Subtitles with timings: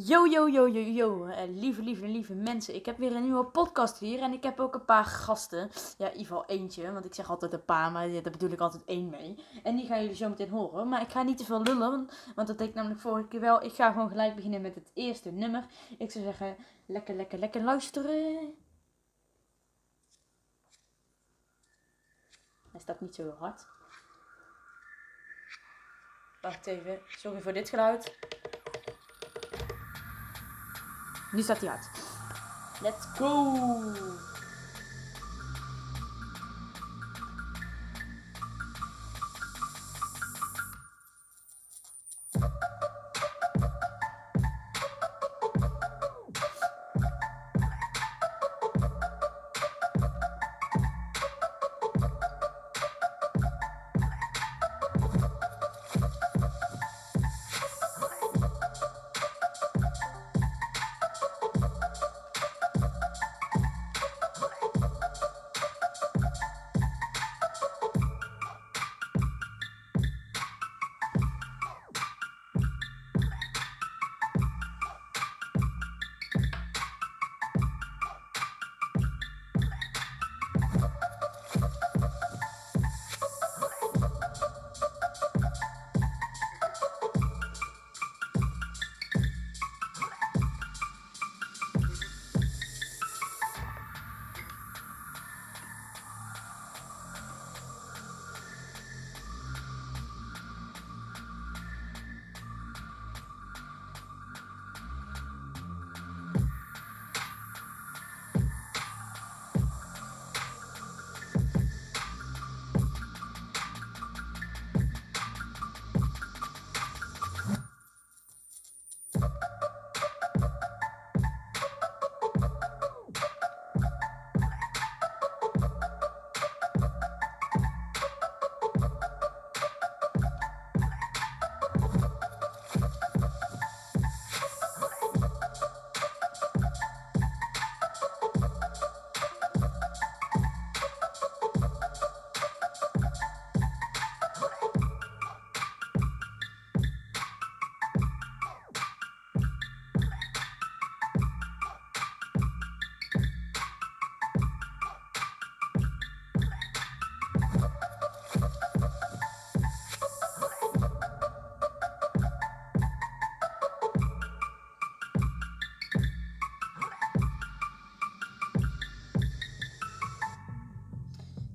[0.00, 2.74] Yo, yo, yo, yo, yo, eh, lieve, lieve, lieve mensen.
[2.74, 5.70] Ik heb weer een nieuwe podcast hier en ik heb ook een paar gasten.
[5.96, 8.60] Ja, in ieder geval eentje, want ik zeg altijd een paar, maar daar bedoel ik
[8.60, 9.44] altijd één mee.
[9.62, 10.88] En die gaan jullie zo meteen horen.
[10.88, 13.62] Maar ik ga niet te veel lullen, want dat deed ik namelijk vorige keer wel.
[13.62, 15.66] Ik ga gewoon gelijk beginnen met het eerste nummer.
[15.98, 16.56] Ik zou zeggen,
[16.86, 18.54] lekker, lekker, lekker luisteren.
[22.70, 23.66] Hij staat niet zo hard.
[26.40, 28.18] Wacht even, sorry voor dit geluid.
[31.30, 31.88] Nu staat hij hard.
[32.80, 34.37] Let's go!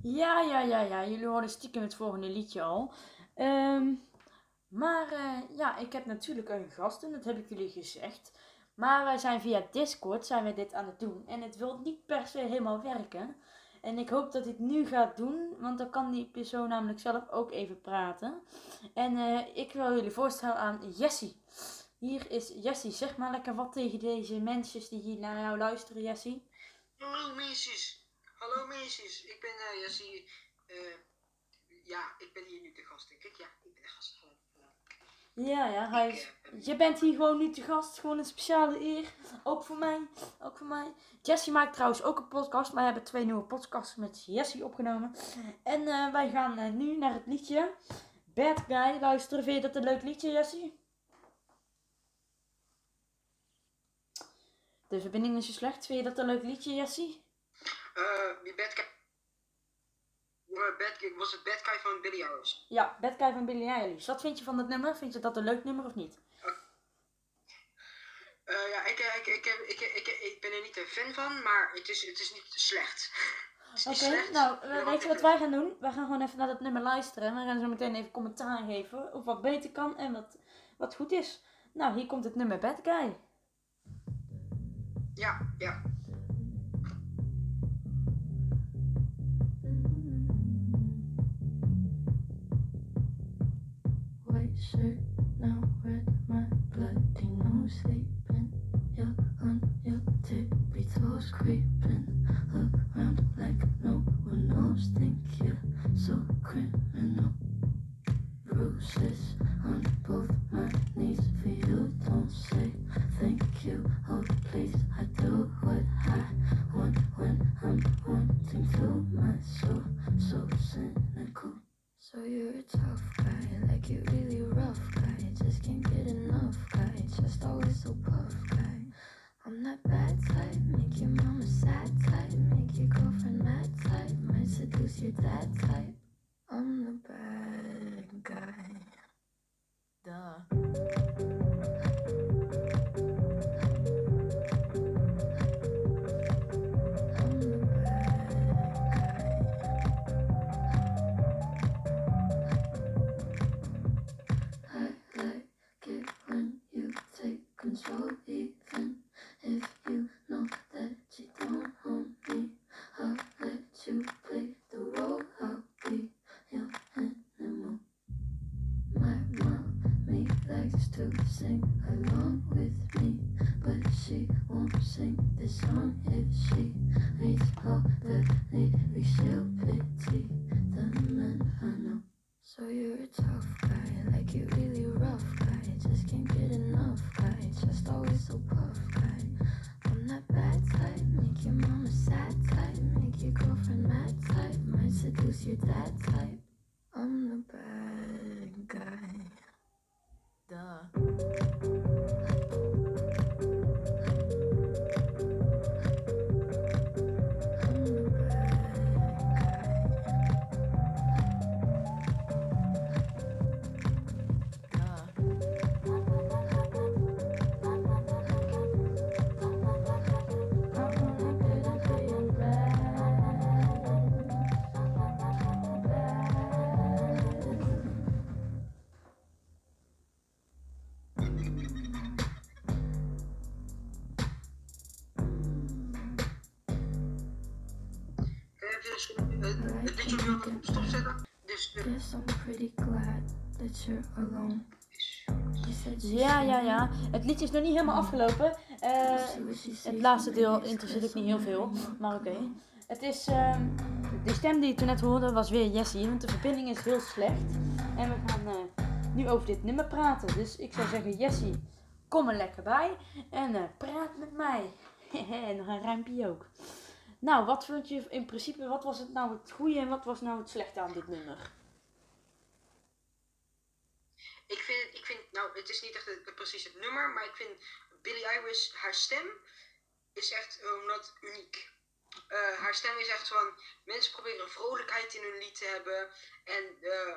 [0.04, 1.06] Ja, ja, ja, ja.
[1.06, 2.92] Jullie horen stiekem het volgende liedje al.
[3.34, 3.94] Ehm,
[4.68, 8.32] maar eh, ja, ik heb natuurlijk een gasten, dat heb ik jullie gezegd.
[8.74, 11.26] Maar wij zijn via Discord zijn we dit aan het doen.
[11.26, 13.36] En het wil niet per se helemaal werken.
[13.80, 17.30] En ik hoop dat dit nu gaat doen, want dan kan die persoon namelijk zelf
[17.30, 18.42] ook even praten.
[18.94, 21.42] En eh, ik wil jullie voorstellen aan Jessie.
[21.98, 22.90] Hier is Jessie.
[22.90, 26.46] Zeg maar lekker wat tegen deze mensen die hier naar jou luisteren, Jessie.
[26.98, 28.03] Hallo meisjes.
[28.44, 29.24] Hallo meisjes.
[29.24, 30.30] Ik ben uh, Jessie.
[30.66, 30.76] Uh,
[31.84, 33.36] ja, ik ben hier nu te gast, denk ik.
[33.36, 34.18] Ja, ik ben de gast.
[34.20, 34.34] Hallo.
[35.48, 36.32] Ja, ja, hij is,
[36.66, 37.98] je bent hier gewoon nu te gast.
[37.98, 39.14] Gewoon een speciale eer.
[39.42, 40.08] Ook voor mij.
[40.40, 40.94] Ook voor mij.
[41.22, 42.72] Jessie maakt trouwens ook een podcast.
[42.72, 45.14] Wij hebben twee nieuwe podcasts met Jessie opgenomen.
[45.62, 47.74] En uh, wij gaan uh, nu naar het liedje
[48.24, 49.44] Bad Guy luisteren.
[49.44, 50.78] Vind je dat een leuk liedje, Jessie?
[54.86, 55.86] De verbinding is zo slecht.
[55.86, 57.23] Vind je dat een leuk liedje, Jessie?
[57.94, 58.84] Uh, die Bad Guy...
[61.16, 62.54] Was het Bad Guy van Billy Eilish?
[62.68, 64.06] Ja, Bad Guy van Billy Eilish.
[64.06, 64.96] Wat vind je van dat nummer?
[64.96, 66.22] Vind je dat een leuk nummer of niet?
[68.46, 71.70] Uh, ja, ik, ik, ik, ik, ik, ik, ben er niet een fan van, maar
[71.72, 73.12] het is, het is niet slecht.
[73.88, 75.76] Oké, okay, nou, uh, weet je wat wij gaan doen?
[75.80, 77.28] Wij gaan gewoon even naar dat nummer luisteren.
[77.28, 80.38] En we gaan zo meteen even commentaar geven of wat beter kan en wat,
[80.78, 81.42] wat goed is.
[81.72, 83.16] Nou, hier komt het nummer Bad Guy.
[85.14, 85.82] Ja, ja.
[97.64, 98.03] mostly.
[170.64, 173.18] Likes to sing along with me,
[173.62, 176.72] but she won't sing this song if she
[177.20, 179.10] reads all the lyrics.
[179.16, 180.26] She'll pity
[180.74, 182.00] the men I know.
[182.42, 185.60] So you're a tough guy, like you really rough guy.
[185.86, 187.36] Just can't get enough guy,
[187.66, 189.46] just always so puff guy.
[189.84, 194.92] I'm that bad type, make your mama sad type, make your girlfriend mad type, might
[194.92, 196.43] seduce your dad type.
[200.54, 200.88] 人啊
[246.54, 246.88] Ja, ja.
[247.10, 248.56] Het liedje is nog niet helemaal afgelopen.
[248.80, 249.16] Eh,
[249.82, 251.70] het laatste deel interesseert ook niet heel veel.
[251.98, 252.36] Maar oké.
[252.86, 253.26] Het is...
[253.26, 253.62] ehm,
[254.24, 256.06] de stem die je toen net hoorde was weer Jessie.
[256.06, 257.50] Want de verbinding is heel slecht.
[257.96, 258.84] En we gaan eh,
[259.14, 260.34] nu over dit nummer praten.
[260.34, 261.54] Dus ik zou zeggen, Jessie,
[262.08, 262.96] kom er lekker bij.
[263.30, 264.72] En eh, praat met mij.
[265.48, 266.46] en nog een rijmpje ook.
[267.18, 270.20] Nou, wat vond je in principe, wat was het nou het goede en wat was
[270.20, 271.52] nou het slechte aan dit nummer?
[274.46, 274.93] ik ik vind,
[275.34, 277.62] nou, het is niet echt het, precies het nummer, maar ik vind
[278.02, 279.26] Billie Eilish, haar stem
[280.12, 281.72] is echt um, dat uniek.
[282.28, 286.10] Eh, haar stem is echt van, mensen proberen vrolijkheid in hun lied te hebben
[286.44, 287.16] en eh,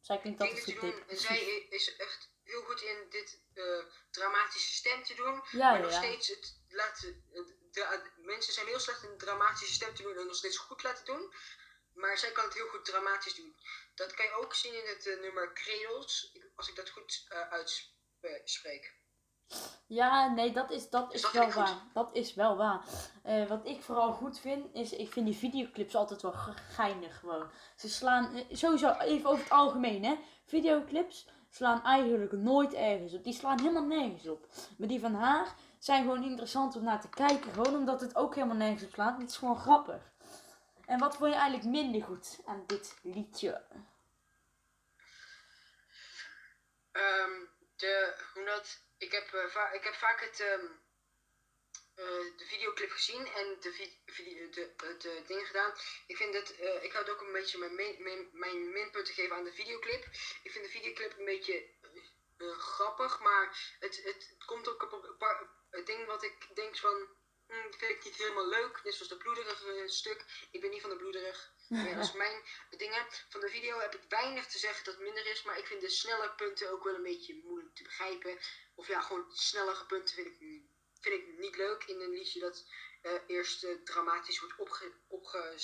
[0.00, 1.08] Zij klinkt dingen altijd te doen.
[1.08, 1.40] En zij
[1.78, 5.42] is echt heel goed in dit eh, dramatische stem te doen.
[5.50, 6.02] Ja, maar ja, nog ja.
[6.02, 7.24] steeds, het laten,
[8.16, 11.34] mensen zijn heel slecht in dramatische stem te doen en nog steeds goed laten doen.
[11.94, 13.56] Maar zij kan het heel goed dramatisch doen.
[13.94, 17.40] Dat kan je ook zien in het eh, nummer Cradles, als ik dat goed eh,
[18.20, 19.00] uitspreek.
[19.86, 21.82] Ja, nee, dat is, dat is dat wel waar.
[21.92, 22.84] Dat is wel waar.
[23.22, 27.18] Eh, wat ik vooral goed vind, is ik vind die videoclips altijd wel ge- geinig
[27.18, 27.50] gewoon.
[27.76, 30.18] Ze slaan, sowieso even over het algemeen hè.
[30.46, 33.24] Videoclips slaan eigenlijk nooit ergens op.
[33.24, 34.46] Die slaan helemaal nergens op.
[34.78, 37.52] Maar die van haar zijn gewoon interessant om naar te kijken.
[37.52, 39.18] Gewoon omdat het ook helemaal nergens op slaat.
[39.20, 40.11] Het is gewoon grappig.
[40.86, 43.64] En wat vond je eigenlijk minder goed aan dit liedje?
[46.92, 47.44] Ehm,
[47.76, 50.66] de, hoe dat, ik, heb, eh, ik heb vaak het, ehm,
[51.94, 55.72] eh, de videoclip gezien en de, vi- video, de, de, de gedaan.
[56.06, 59.36] Ik vind het, eh, ik had ook een beetje mijn, min, mijn, mijn minpunten geven
[59.36, 60.04] aan de videoclip.
[60.42, 64.82] Ik vind de videoclip een beetje eh, eh, grappig, maar het, het, het komt ook
[64.82, 67.08] op een paar het ding wat ik denk van,
[67.64, 68.80] dat vind ik niet helemaal leuk.
[68.84, 70.48] Net zoals de bloederige stuk.
[70.50, 71.52] Ik ben niet van de bloederig.
[71.68, 73.06] Ja, dat is mijn dingen.
[73.28, 75.80] Van de video heb ik weinig te zeggen dat het minder is, maar ik vind
[75.80, 78.38] de snelle punten ook wel een beetje moeilijk te begrijpen.
[78.74, 80.36] Of ja, gewoon snellere punten vind ik,
[81.00, 82.66] vind ik niet leuk in een liedje dat
[83.02, 85.54] eh, eerst eh, dramatisch wordt opge, opge,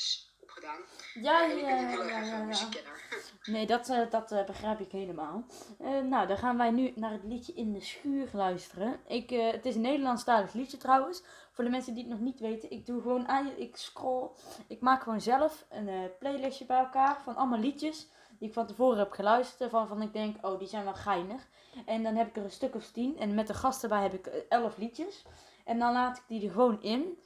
[0.40, 0.82] opgedaan.
[1.14, 3.02] Ja, en ik ja, ben niet ja, heel ja, erg ja, muziekkenner.
[3.44, 5.46] Nee, dat, eh, dat eh, begrijp ik helemaal.
[5.78, 9.00] Eh, nou, dan gaan wij nu naar het liedje In de Schuur luisteren.
[9.06, 11.22] Ik, eh, het is een Nederlandstalig liedje trouwens.
[11.58, 12.70] Voor de mensen die het nog niet weten.
[12.70, 14.28] Ik doe gewoon, ik scroll,
[14.66, 18.06] ik maak gewoon zelf een eh, playlistje bij elkaar van allemaal liedjes.
[18.38, 19.70] Die ik van tevoren heb geluisterd.
[19.70, 21.48] Waarvan ik denk, oh, die zijn wel geinig.
[21.86, 23.18] En dan heb ik er een stuk of tien.
[23.18, 25.24] En met de gast erbij heb ik eh, elf liedjes.
[25.64, 27.18] En dan laat ik die er gewoon in.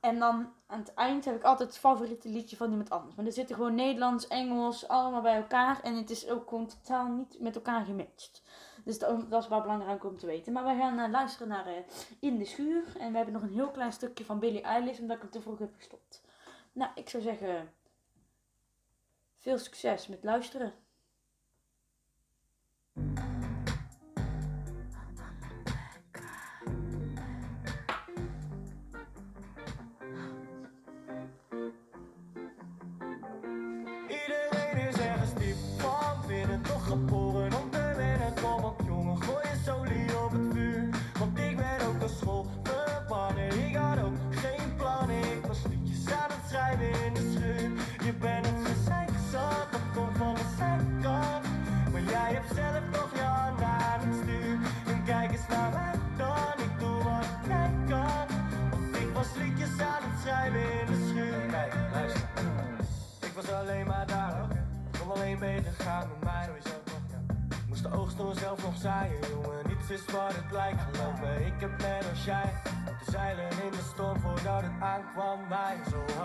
[0.00, 3.14] En dan aan het eind heb ik altijd het favoriete liedje van iemand anders.
[3.14, 5.80] Maar er zitten gewoon Nederlands, Engels, allemaal bij elkaar.
[5.82, 8.42] En het is ook gewoon totaal niet met elkaar gematcht.
[8.84, 10.52] Dus dat, is wel belangrijk om te weten.
[10.52, 11.82] Maar wij gaan eh, luisteren naar eh,
[12.18, 12.84] In de Schuur.
[12.98, 15.40] En we hebben nog een heel klein stukje van Billie Eilish, omdat ik hem te
[15.40, 16.22] vroeg heb gestopt.
[16.72, 17.72] Nou, ik zou zeggen,
[19.38, 20.72] veel succes met luisteren.
[71.70, 72.52] Net als jij
[73.04, 75.48] De zeilen in de storm voordat het aankwam.
[75.48, 76.23] Wij Zoals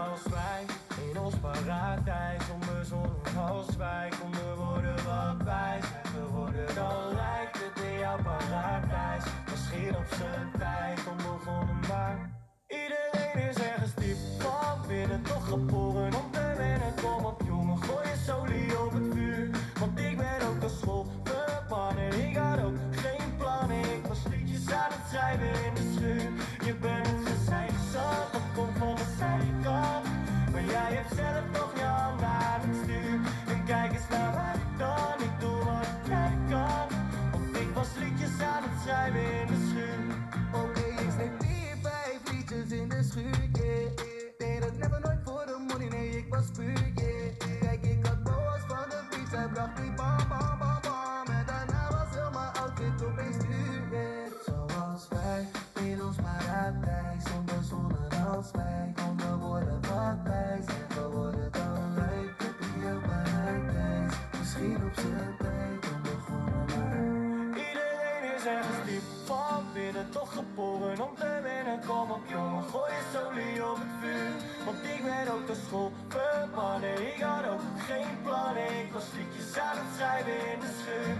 [68.56, 71.80] ergens diep van binnen, toch geboren om te winnen.
[71.88, 74.32] Kom op jongen, gooi je solie op het vuur.
[74.66, 76.96] Want ik ben ook de school verbannen.
[77.14, 81.16] Ik had ook geen plannen, ik was liedjes aan het schrijven in de schuur.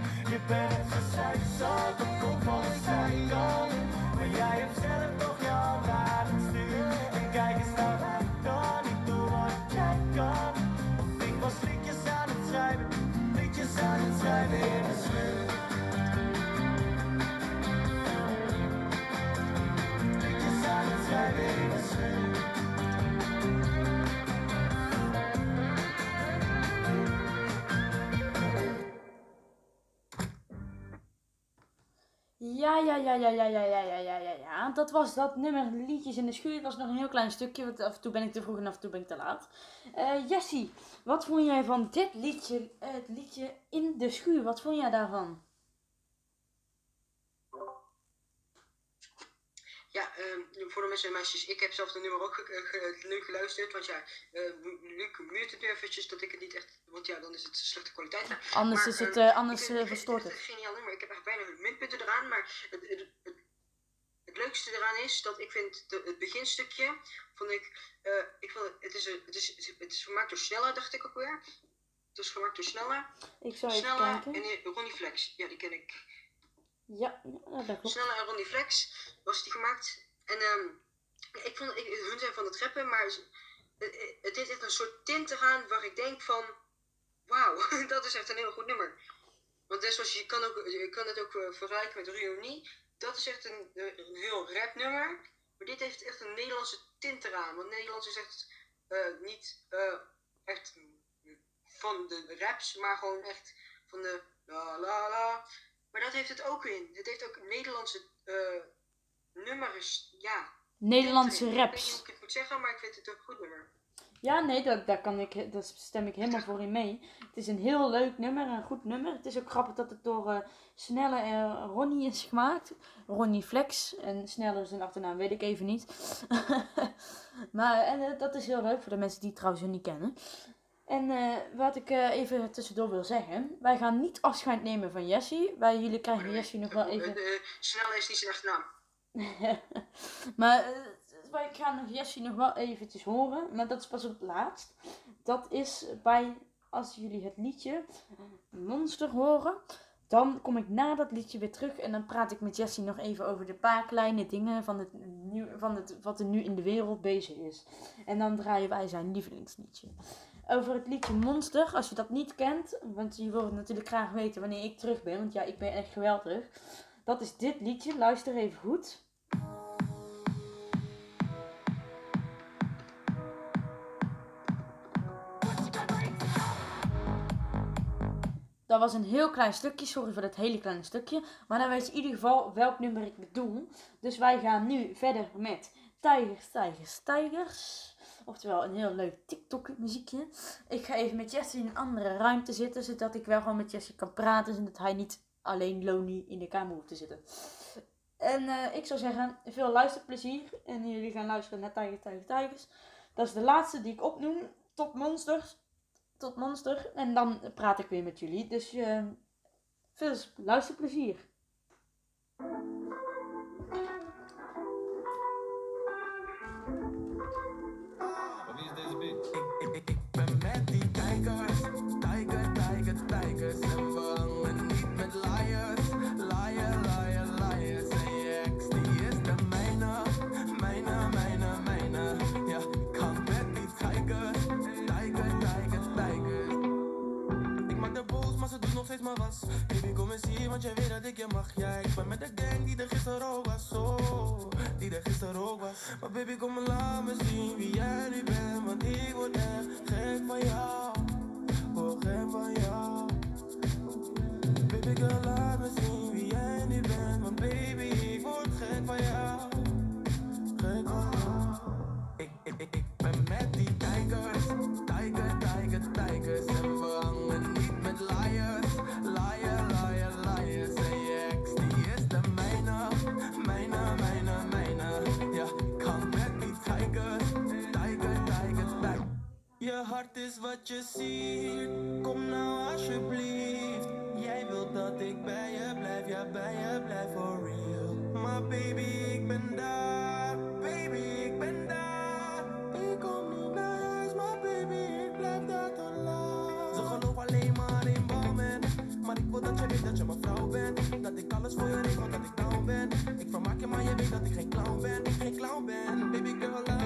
[33.30, 34.72] ja, ja, ja, ja, ja, ja, ja.
[34.72, 36.62] Dat was dat nummer Liedjes in de Schuur.
[36.62, 38.68] was nog een heel klein stukje, want af en toe ben ik te vroeg en
[38.68, 39.50] af en toe ben ik te laat.
[39.98, 40.72] Uh, Jessie,
[41.04, 44.44] wat vond jij van dit liedje, het liedje In de Schuur?
[44.44, 45.42] Wat vond jij daarvan?
[50.00, 52.96] Ja, ehm, voor de mensen en meisjes, ik heb zelf de nummer ook ge- ge-
[53.00, 53.72] ge- geluisterd.
[53.74, 54.04] Want ja,
[54.34, 54.52] uh,
[54.82, 56.80] Luc mute het eventjes dat ik het niet echt...
[56.86, 58.28] Want ja, dan is het slechte kwaliteit.
[58.54, 60.48] Anders Maar, is het, ehm, eh, anders ik vind- eh, verstoort echt het.
[60.48, 60.94] een geniaal nummer.
[60.94, 62.28] Ik heb echt bijna minpunten eraan.
[62.28, 63.36] Maar het, het, het,
[64.26, 66.98] het leukste eraan is dat ik vind de, het beginstukje...
[67.36, 67.72] Vond ik...
[68.02, 71.14] eh, ik vond, het, is, het, is, het is gemaakt door Sneller, dacht ik ook
[71.14, 71.42] weer.
[72.10, 73.06] Het is gemaakt door Sneller.
[73.42, 74.34] Ik zou even kijken.
[74.34, 75.34] en eh, Ronnie Flex.
[75.38, 75.94] Ja, die ken ik.
[76.98, 77.90] Ja, dat klopt.
[77.90, 78.94] Snelle en Ronnie Flex
[79.24, 80.02] was die gemaakt.
[80.26, 80.68] En ehm,
[81.44, 83.04] ik vond, ik, hun zijn van het rappen, maar
[84.22, 86.46] het, is echt een soort tint eraan waar ik denk van,
[87.26, 88.98] wauw, dat is echt een heel goed nummer.
[89.68, 92.70] Want net zoals je kan, ook, je kan het ook eh, vergelijken met Reunie.
[92.98, 95.20] Dat is echt een, eh, een heel rap nummer.
[95.58, 97.56] Maar dit heeft echt een Nederlandse tint eraan.
[97.56, 98.48] Want Nederlands is echt
[98.88, 99.94] eh, niet eh,
[100.46, 100.74] echt
[101.66, 103.54] van de raps, maar gewoon echt
[103.88, 105.48] van de la la la.
[105.92, 106.90] Maar dat heeft het ook in.
[106.94, 108.36] Het heeft ook Nederlandse eh,
[109.34, 110.16] nummers.
[110.18, 110.54] Ja.
[110.78, 111.52] Nederlandse in.
[111.52, 111.92] Ik weet niet raps.
[111.92, 113.72] hoe ik het moet zeggen, maar ik vind het een goed nummer.
[114.22, 117.00] Ja, nee, dat, daar, kan ik, daar stem ik helemaal voor in mee.
[117.20, 119.14] Het is een heel leuk nummer, een goed nummer.
[119.14, 120.40] Het is ook grappig dat het door eh,
[120.76, 122.74] Snelle en Ronnie is gemaakt.
[123.08, 125.86] Ronnie Flex en Snelle is een achternaam, weet ik even niet.
[127.52, 130.16] maar en, eh, dat is heel leuk voor de mensen die het trouwens niet kennen.
[130.90, 133.58] En eh, wat ik eh, even tussendoor wil zeggen.
[133.62, 135.56] Wij gaan niet afscheid nemen van Jessie.
[135.60, 137.16] Wij, jullie krijgen Jessie nog wel even...
[137.16, 137.24] Eh,
[137.60, 138.64] Snel is niet zijn naam.
[140.42, 140.66] maar
[141.32, 143.56] wij gaan nog Jessie nog wel eventjes horen.
[143.56, 144.74] Maar dat is pas op het laatst.
[145.24, 146.38] Dat is bij,
[146.70, 147.86] als jullie het liedje
[148.50, 149.56] Monster horen.
[150.08, 151.78] Dan kom ik na dat liedje weer terug.
[151.78, 154.90] En dan praat ik met Jessie nog even over de paar kleine dingen van, het
[155.58, 157.66] van het, wat er nu in de wereld bezig is.
[158.06, 159.88] En dan draaien wij zijn lievelingsliedje.
[160.52, 162.78] Over het liedje Monster, als je dat niet kent.
[162.94, 165.18] Want je wilt natuurlijk graag weten wanneer ik terug ben.
[165.18, 166.50] Want ja, ik ben echt geweldig.
[167.04, 167.98] Dat is dit liedje.
[167.98, 169.04] Luister even goed.
[178.66, 181.24] Dat was een heel klein stukje, sorry voor dat hele kleine stukje.
[181.48, 183.70] Maar dan weet je in ieder geval welk nummer ik bedoel.
[184.00, 187.96] Dus wij gaan nu verder met Tijgers, Tijgers, Tijgers.
[188.30, 190.28] Oftewel een heel leuk TikTok muziekje.
[190.68, 192.84] Ik ga even met Jesse in een andere ruimte zitten.
[192.84, 194.56] Zodat ik wel gewoon met Jesse kan praten.
[194.56, 197.20] Zodat hij niet alleen lonely in de kamer hoeft te zitten.
[198.18, 200.50] En eh, ik zou zeggen, veel luisterplezier.
[200.66, 202.68] En jullie gaan luisteren naar Tijgers, Tijgers, Tijgers.
[203.14, 204.38] Dat is de laatste die ik opnoem.
[204.74, 205.58] Tot Monsters.
[206.18, 206.92] Tot Monster.
[206.96, 208.48] En dan praat ik weer met jullie.
[208.48, 209.04] Dus eh,
[209.94, 211.29] veel luisterplezier.
[238.88, 239.40] Was.
[239.68, 241.48] Baby, kom eens hier, want jij weet dat ik je mag.
[241.56, 243.72] Ja, ik ben met de gang die er gisteren ook was.
[243.72, 245.78] Oh, die er gisteren ook was.
[246.02, 248.66] Maar baby, kom maar laat me zien wie jij nu bent.
[248.66, 250.96] Want ik word echt gek van jou.
[251.74, 253.06] Word gek van jou.
[254.68, 255.99] Baby girl, laat me zien
[280.14, 282.02] is wat je ziet.
[282.02, 283.88] Kom nou alsjeblieft.
[284.16, 288.22] Jij wilt dat ik bij je blijf, ja bij je blijf for real.
[288.22, 290.38] Maar baby, ik ben daar.
[290.62, 292.44] Baby, ik ben daar.
[292.74, 296.76] Ik kom niet naar huis, maar baby, ik blijf daar te lang.
[296.76, 298.60] Ze geloven alleen maar in balmen.
[299.02, 300.80] Maar ik wil dat je weet dat je mijn vrouw bent.
[301.02, 302.90] Dat ik alles voor je regel, dat ik down ben.
[303.18, 305.06] Ik vermaak je, maar je weet dat ik geen clown ben.
[305.06, 306.12] Ik geen clown ben.
[306.12, 306.79] Baby girl,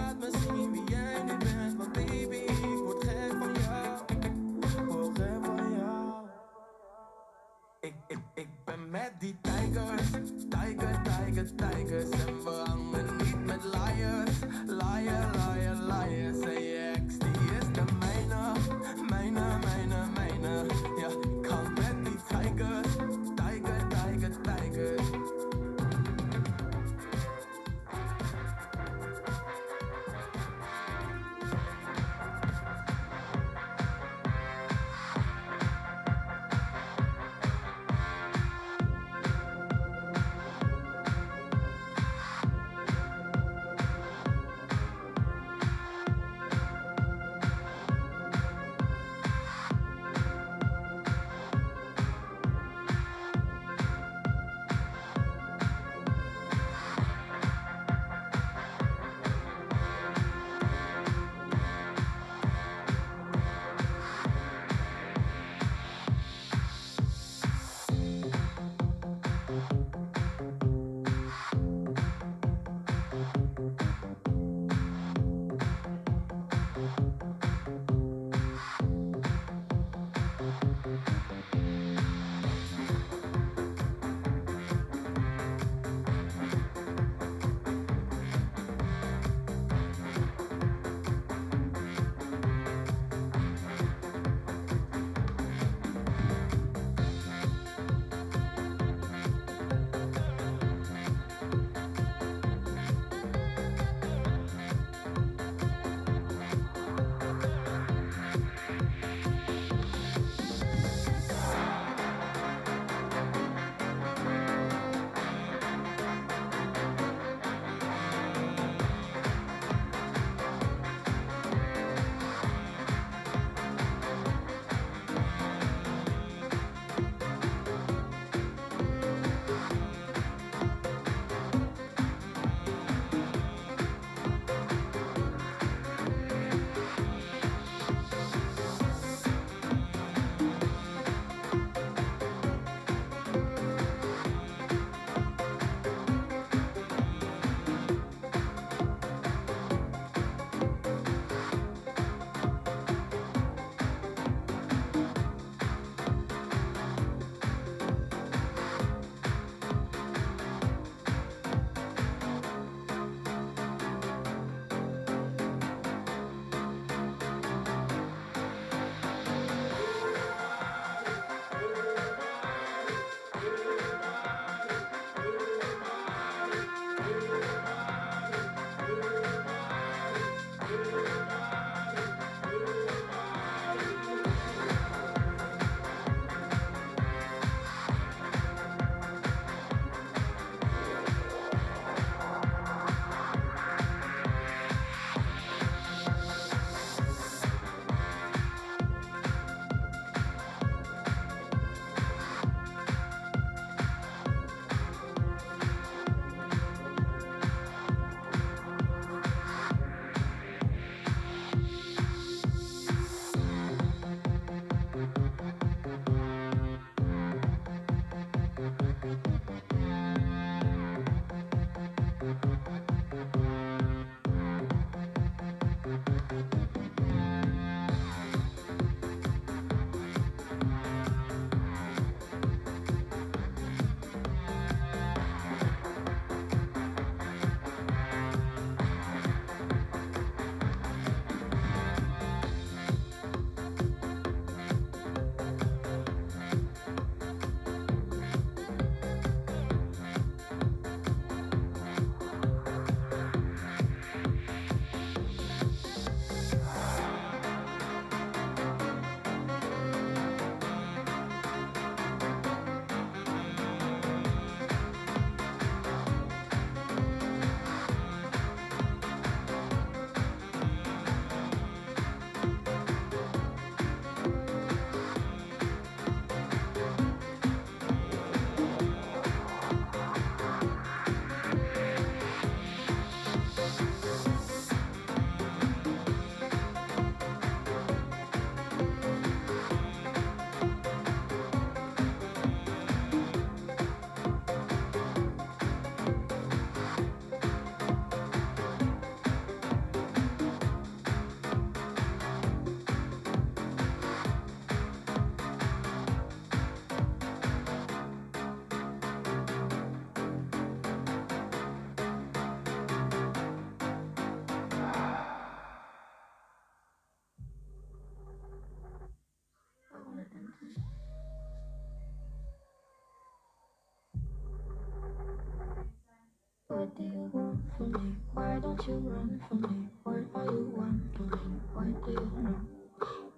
[328.75, 329.89] don't you run from me?
[330.03, 331.62] Why are you wondering?
[331.73, 332.55] Why do you know?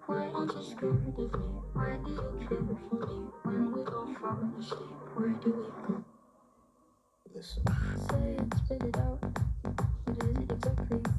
[0.06, 1.24] Why aren't you scared of me?
[1.74, 3.28] Why do you care for me?
[3.42, 6.04] When we go all the asleep, where do we go?
[7.34, 7.62] Listen.
[8.08, 9.20] Say it, spit it out.
[10.04, 11.15] What is it exactly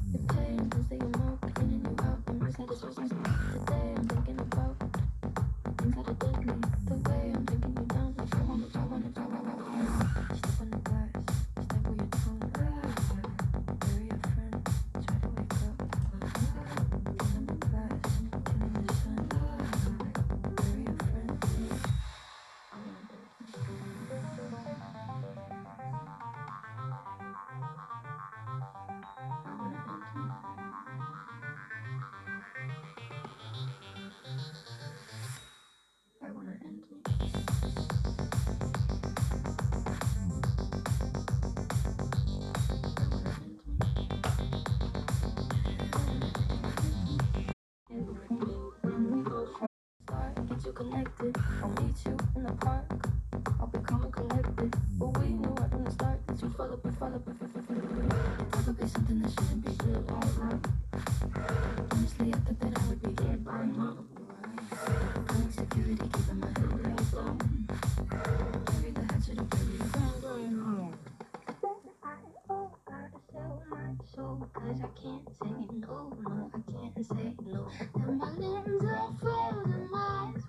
[74.18, 77.68] Cause I can't say no, no, I can't say no.
[77.94, 80.42] And my limbs are frozen, my eyes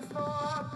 [0.00, 0.67] for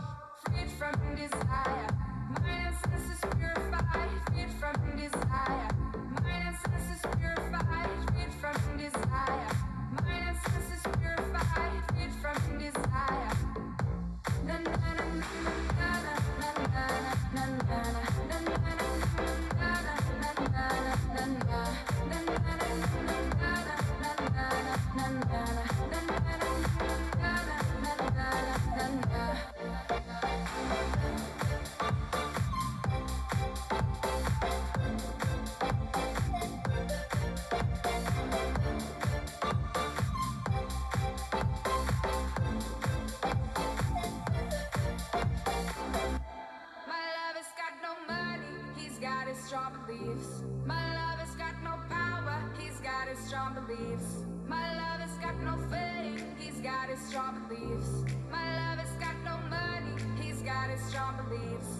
[53.42, 54.22] strong beliefs.
[54.46, 58.04] My love has got no fame, he's got his strong beliefs.
[58.30, 61.70] My love has got no money, he's got his strong beliefs.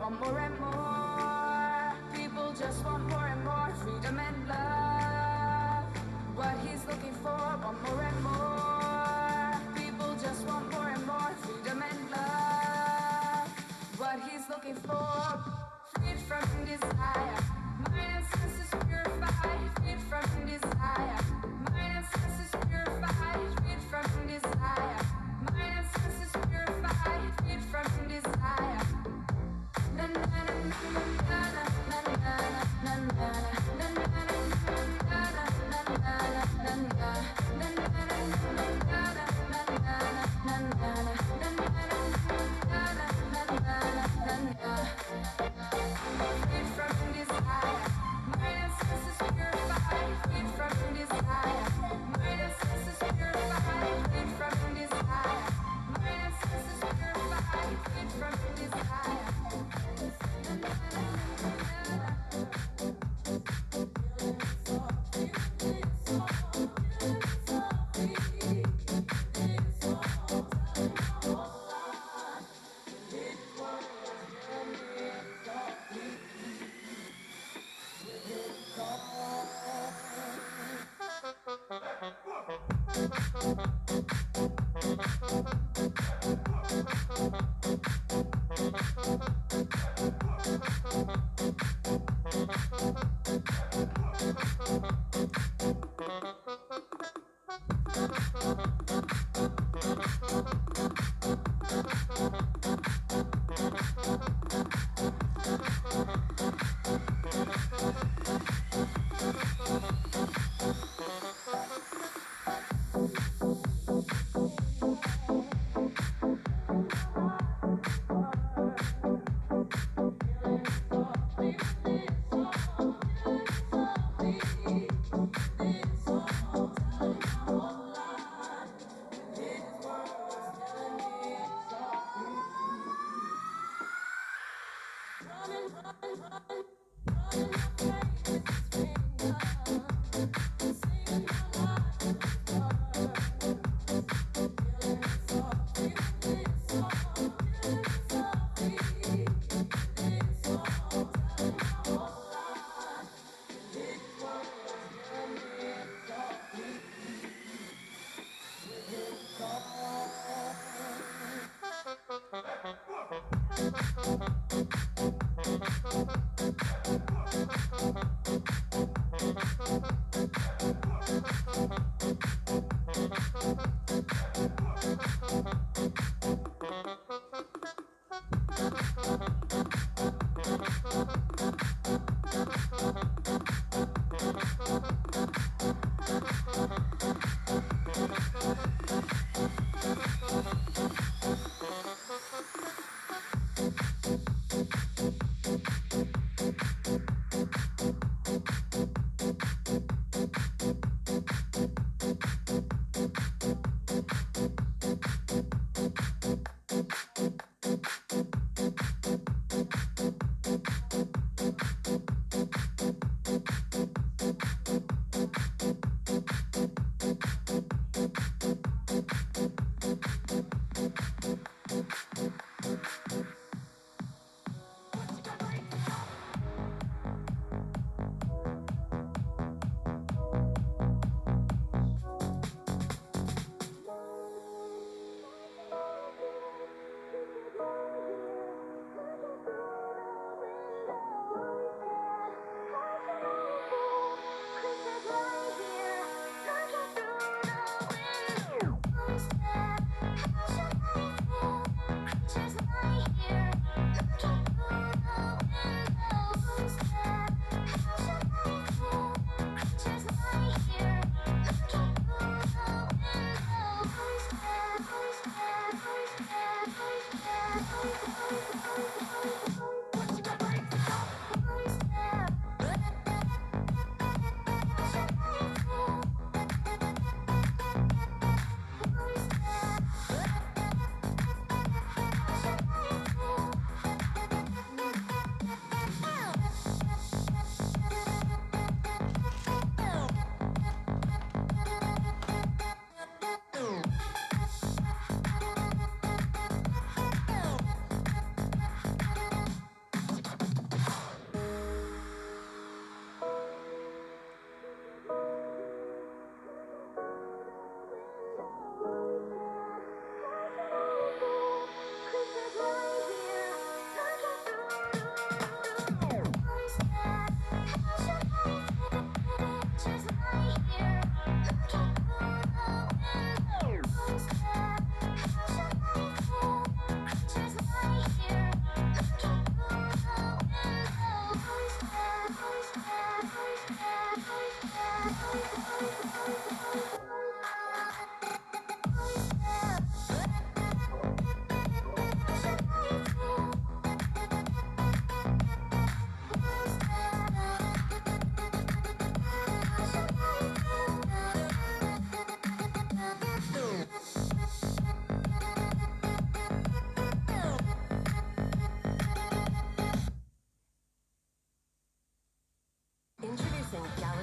[0.00, 5.84] Want more and more, people just want more and more freedom and love.
[6.34, 11.80] What he's looking for, want more and more, people just want more and more freedom
[11.90, 13.48] and love.
[13.98, 15.21] What he's looking for.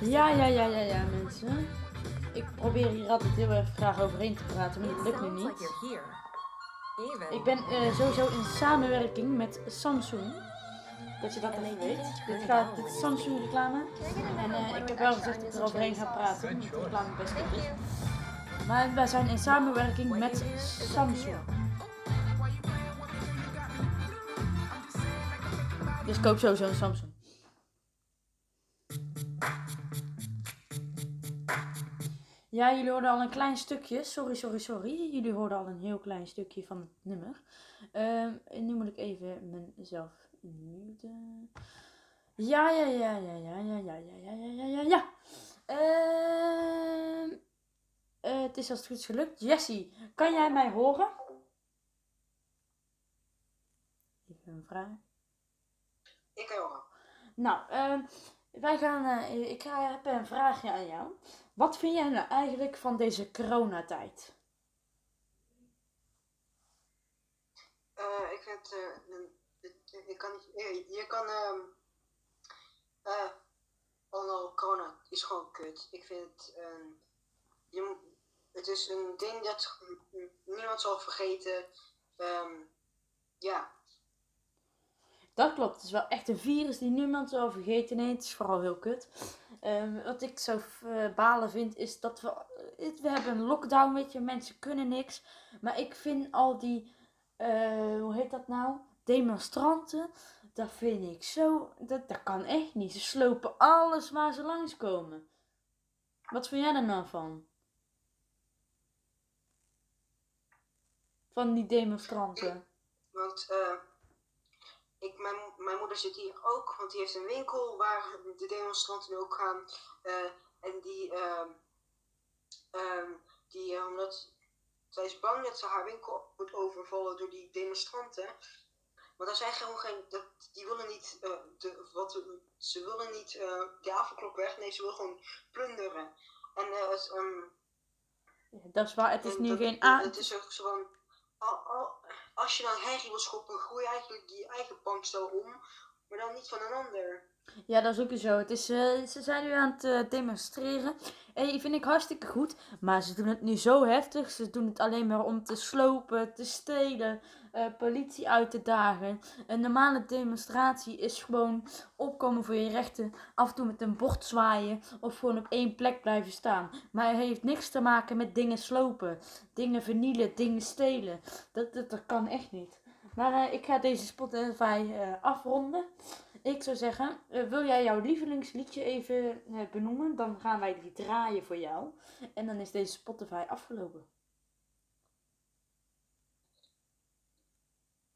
[0.10, 1.68] Ja, ja, ja, ja, ja, mensen.
[2.34, 5.74] Ik probeer hier altijd heel erg graag overheen te praten, maar dat lukt nu niet.
[7.30, 10.34] Ik ben eh, sowieso in samenwerking met Samsung.
[11.22, 12.24] Dat je dat even weet.
[12.28, 13.84] Dit, gaat, dit is Samsung reclame.
[14.38, 16.50] En eh, ik heb wel gezegd dat ik er overheen ga praten.
[16.50, 17.34] Omdat de reclame best.
[18.68, 20.44] Maar wij zijn in samenwerking met
[20.94, 21.36] Samsung.
[26.06, 27.09] Dus koop sowieso een Samsung.
[32.50, 34.04] Ja, jullie hoorden al een klein stukje.
[34.04, 35.12] Sorry, sorry, sorry.
[35.14, 37.42] Jullie hoorden al een heel klein stukje van het nummer.
[37.92, 41.52] Ehm, en nu moet ik even mezelf muten.
[42.36, 45.10] Ja, ja, ja, ja, ja, ja, ja, ja, ja, ja, ja, ja, ja.
[45.66, 47.34] Ehm,
[48.20, 49.40] eh, het is als het goed is gelukt.
[49.40, 51.10] Jessie, kan jij mij horen?
[54.30, 54.88] Even een vraag.
[56.34, 56.82] Ik horen.
[57.36, 58.02] Nou, ehm,
[58.52, 59.06] wij gaan.
[59.22, 61.12] eh, ik ga, heb een vraagje aan jou.
[61.60, 64.34] Wat vind jij nou eigenlijk van deze coronatijd?
[67.94, 69.18] Eh, ik vind, eh,
[69.62, 71.28] het- ik kan, niet- je, je kan,
[73.04, 73.30] eh,
[74.10, 75.88] oh no, corona is gewoon kut.
[75.92, 76.88] Ik vind het, ehm,
[77.70, 77.96] je,
[78.52, 79.80] het is een ding dat
[80.44, 81.66] niemand zal vergeten.
[82.16, 82.54] Ehm,
[83.38, 83.78] ja,
[85.34, 85.76] Dat klopt.
[85.76, 87.98] Het is wel echt een virus die niemand zal vergeten.
[87.98, 89.08] Nee, het is vooral heel kut.
[89.60, 92.30] Ehm, wat ik zo eh, balen vind, is dat we...
[92.78, 94.20] eh, we hebben een lockdown, weet je.
[94.20, 95.24] Mensen kunnen niks.
[95.62, 96.96] Maar ik vind al die...
[97.36, 98.78] eh, hoe heet dat nou?
[99.04, 100.10] Demonstranten.
[100.54, 101.74] Dat vind ik zo...
[101.80, 102.92] Dat, dat kan echt niet.
[102.92, 105.30] Ze slopen alles waar ze langskomen.
[106.30, 107.48] Wat vind jij er nou van?
[111.34, 112.66] Van die demonstranten.
[113.12, 113.74] want eh,
[115.00, 118.04] ik, mijn, mijn moeder zit hier ook, want die heeft een winkel waar
[118.38, 119.66] de demonstranten ook gaan.
[120.02, 121.50] Eh, en die, ehm,
[123.48, 124.32] die eh, omdat
[124.90, 128.36] zij is bang dat ze haar winkel wordt overvallen door die demonstranten.
[129.18, 132.24] Maar daar zijn gewoon geen, dat, die willen niet, eh, de, wat,
[132.58, 133.32] ze willen niet
[133.82, 135.22] de avondklok weg, nee, ze willen gewoon
[135.52, 136.14] plunderen.
[136.56, 137.42] En het, ehm,
[138.52, 139.12] Ja, dat is waar.
[139.12, 140.48] Het is nu dat- geen a Het is ook.
[140.58, 140.86] Al, al,
[142.34, 145.62] als je dan herrie wil schoppen, gooi eigenlijk je eigen bankstel om.
[146.08, 147.24] Maar dan niet van een ander.
[147.66, 148.38] Ja, dat is ook zo.
[148.38, 150.96] Het is, eh, ze zijn nu aan het eh, demonstreren.
[151.34, 152.56] En vind ik hartstikke goed.
[152.80, 154.32] Maar ze doen het nu zo heftig.
[154.32, 157.22] Ze doen het alleen maar om te slopen, te stelen,
[157.52, 159.22] eh, politie uit te dagen.
[159.48, 163.14] Een normale demonstratie is gewoon opkomen voor je rechten.
[163.36, 164.82] Af en toe met een bord zwaaien.
[165.00, 166.70] Of gewoon op één plek blijven staan.
[166.92, 169.20] Maar het heeft niks te maken met dingen slopen.
[169.54, 171.20] Dingen vernielen, dingen stelen.
[171.52, 172.80] Dat, dat, dat kan echt niet.
[173.16, 175.86] Maar eh, ik ga deze Spotify eh, afronden.
[176.42, 179.42] Ik zou zeggen, wil jij jouw lievelingsliedje even
[179.72, 180.16] benoemen?
[180.16, 181.88] Dan gaan wij die draaien voor jou.
[182.34, 184.08] En dan is deze Spotify afgelopen.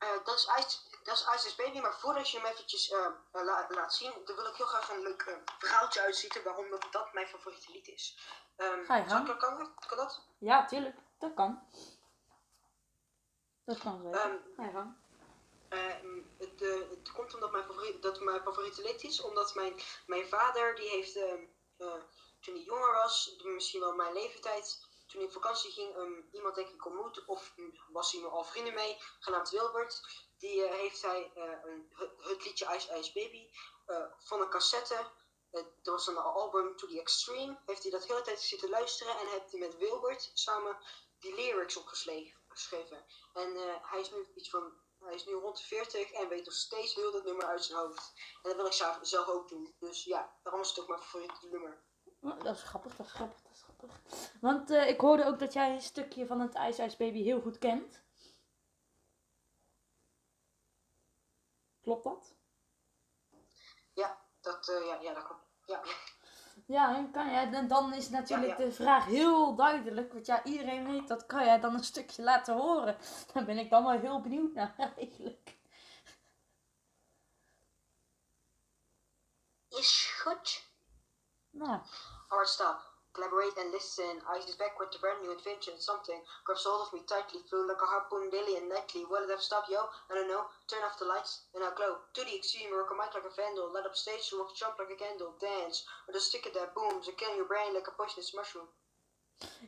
[0.03, 2.89] Eh, dat, is Ice, dat is Baby, maar voordat je hem eventjes
[3.31, 6.85] la- laat zien, dan wil ik heel graag een leuk eh, verhaaltje uitzitten waarom dat,
[6.91, 8.17] dat mijn favoriete lied is.
[8.55, 9.07] Ehm Ga je ik-
[9.39, 10.21] kan, kan dat?
[10.37, 10.97] Ja, tuurlijk.
[11.19, 11.67] Dat kan.
[13.65, 14.05] Dat kan.
[14.15, 14.95] Ehm, Ga je gang.
[15.69, 19.81] Ehm, het, eh, het komt omdat mijn favoriet, dat mijn favoriete lied is, omdat mijn,
[20.05, 21.43] mijn vader, die heeft, ehm,
[21.77, 21.93] eh,
[22.41, 26.55] toen hij jonger was, misschien wel mijn leeftijd, toen hij op vakantie ging, ehm, iemand
[26.55, 27.55] denk ik ontmoet, of
[27.87, 30.01] was hij al vrienden mee, genaamd Wilbert.
[30.37, 33.49] Die eh, heeft hij eh, een, het, liedje Ice Ice Baby
[33.85, 35.11] eh, van een cassette.
[35.51, 37.59] dat was een album To The Extreme.
[37.65, 40.77] Heeft hij dat hele tijd zitten luisteren en heeft hij met Wilbert samen
[41.19, 43.05] die lyrics opgeschreven.
[43.33, 46.53] En hij is nu iets van hij is nu rond de 40 en weet nog
[46.53, 48.13] steeds heel dat nummer uit zijn hoofd.
[48.15, 49.75] En dat wil ik zelf, ook doen.
[49.79, 51.83] Dus ja, daarom is het ook mijn favoriete nummer.
[52.21, 53.41] Oh, dat is grappig, dat is grappig,
[53.87, 54.39] grappig.
[54.41, 57.41] Want eh, ik hoorde ook dat jij een stukje van het Ice Ice Baby heel
[57.41, 58.01] goed kent.
[61.81, 62.35] Klopt dat?
[63.93, 65.41] Ja, dat, eh, ja, ja, dat klopt.
[65.65, 65.81] Ja.
[66.65, 68.65] Ja, en kan jij, en dan is natuurlijk Ja, ja.
[68.65, 70.13] de vraag heel duidelijk.
[70.13, 71.25] Want ja, iedereen weet dat.
[71.25, 72.97] Kan jij dan een stukje laten horen?
[73.33, 75.57] Daar ben ik dan wel heel benieuwd naar eigenlijk.
[79.69, 80.71] Is goed.
[81.49, 81.81] Nou,
[82.27, 82.92] Alright, stop.
[83.13, 84.21] Collaborate and listen.
[84.33, 85.77] Ice is back with a brand new invention.
[85.77, 87.41] Something grabs hold of me tightly.
[87.45, 89.05] Flew like a harpoon daily and nightly.
[89.05, 89.85] Will it ever stop, yo?
[90.09, 90.49] I don't know.
[90.65, 92.01] Turn off the lights and I'll glow.
[92.13, 93.69] To the extreme, work a mic like a vandal.
[93.69, 95.37] Light up stage, rock, jump like a candle.
[95.37, 98.69] Dance with a sticker that booms and kill your brain like a poisonous mushroom.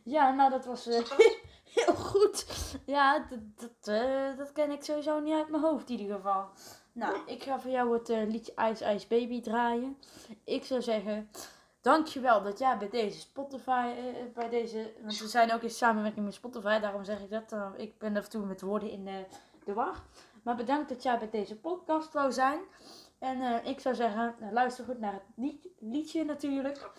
[0.04, 1.10] ja, nou dat was eh,
[1.76, 2.46] heel goed.
[2.86, 6.50] Ja, dat, dat, eh, dat ken ik sowieso niet uit mijn hoofd in ieder geval.
[6.94, 9.98] Nou, ik ga voor jou het eh, liedje Ice Ice Baby draaien.
[10.44, 11.32] Ik zou zeggen,
[11.86, 16.26] dankjewel dat jij bij deze Spotify, eh, bij deze, want we zijn ook in samenwerking
[16.26, 17.52] met Spotify, daarom zeg ik dat.
[17.52, 19.26] eh, ik ben af en toe met woorden in de,
[19.66, 20.04] de war.
[20.44, 22.60] Maar bedankt dat jij bij deze podcast wou zijn.
[23.20, 26.90] En eh, ik zou zeggen, luister goed naar het lied- liedje natuurlijk.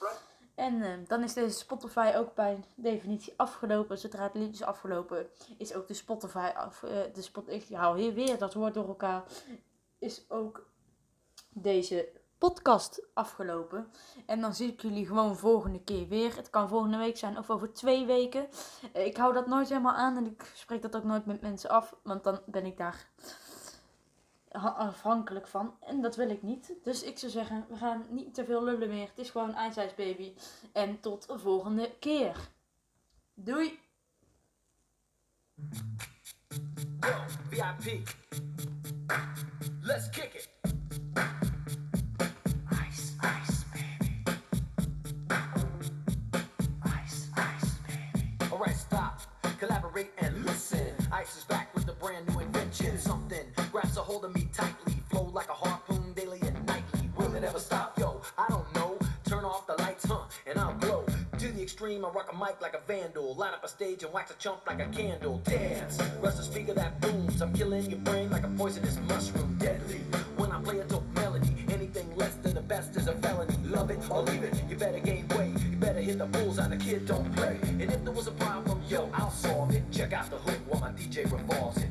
[0.54, 3.98] En eh, dan is deze Spotify ook bij definitie afgelopen.
[3.98, 5.26] Zodra het lied is afgelopen,
[5.58, 6.82] is ook de Spotify af.
[6.82, 9.22] eh, de spot, ik hou hier weer dat woord door elkaar.
[9.98, 10.66] Is ook
[11.50, 12.08] deze
[12.38, 13.90] podcast afgelopen.
[14.26, 16.36] En dan zie ik jullie gewoon volgende keer weer.
[16.36, 18.48] Het kan volgende week zijn of over twee weken.
[18.92, 21.70] Eh, ik hou dat nooit helemaal aan en ik spreek dat ook nooit met mensen
[21.70, 21.94] af.
[22.02, 23.08] Want dan ben ik daar
[24.48, 25.74] ha- afhankelijk van.
[25.80, 26.72] En dat wil ik niet.
[26.82, 29.08] Dus ik zou zeggen, we gaan niet te veel lullen meer.
[29.08, 30.32] Het is gewoon Ice Baby.
[30.72, 32.36] En tot de volgende keer.
[33.34, 33.80] Doei!
[37.50, 38.08] VIP.
[39.80, 40.55] Let's kick it.
[61.76, 63.34] Extreme, I rock a mic like a vandal.
[63.34, 65.42] Light up a stage and wax a chump like a candle.
[65.44, 67.42] Dance, rush the speaker that booms.
[67.42, 69.56] I'm killing your brain like a poisonous mushroom.
[69.58, 69.98] Deadly.
[70.38, 73.54] When I play a dope melody, anything less than the best is a felony.
[73.64, 74.54] Love it or leave it.
[74.70, 75.52] You better gain weight.
[75.70, 76.68] You better hit the bullseye.
[76.68, 77.58] The kid don't play.
[77.62, 79.82] And if there was a problem, yo, I'll solve it.
[79.92, 81.85] Check out the hook while my DJ revolves it.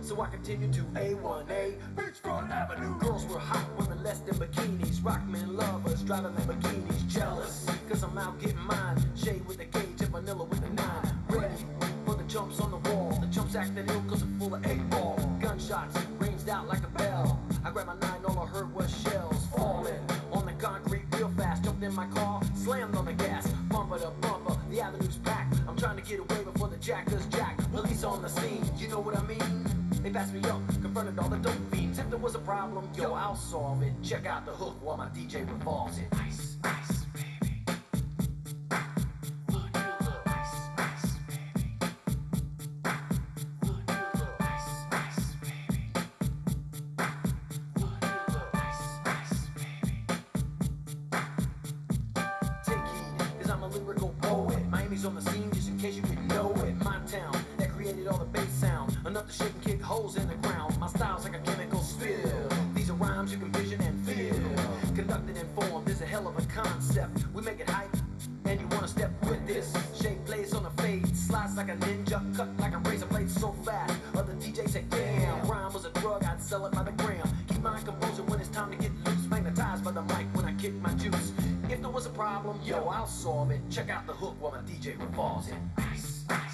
[0.00, 1.78] So I continued to A1A.
[1.94, 2.98] Beachfront Avenue.
[2.98, 5.00] Girls were hot, women less than bikinis.
[5.02, 7.06] Rockmen lovers, driving Lamborghinis.
[7.08, 8.79] Jealous, cause I'm out getting mine.
[34.22, 36.08] Check out the hook while my DJ revolves it.
[36.12, 36.49] Ice,
[72.84, 73.94] a razor blade so fast.
[74.14, 77.28] Other DJs say, damn, rhyme was a drug, I'd sell it by the gram.
[77.48, 79.26] Keep my composure when it's time to get loose.
[79.28, 81.32] Magnetized by the mic when I kick my juice.
[81.68, 83.60] If there was a problem, yo, I'll solve it.
[83.70, 85.54] Check out the hook while my DJ revolves it.
[85.78, 86.49] Ice, ice,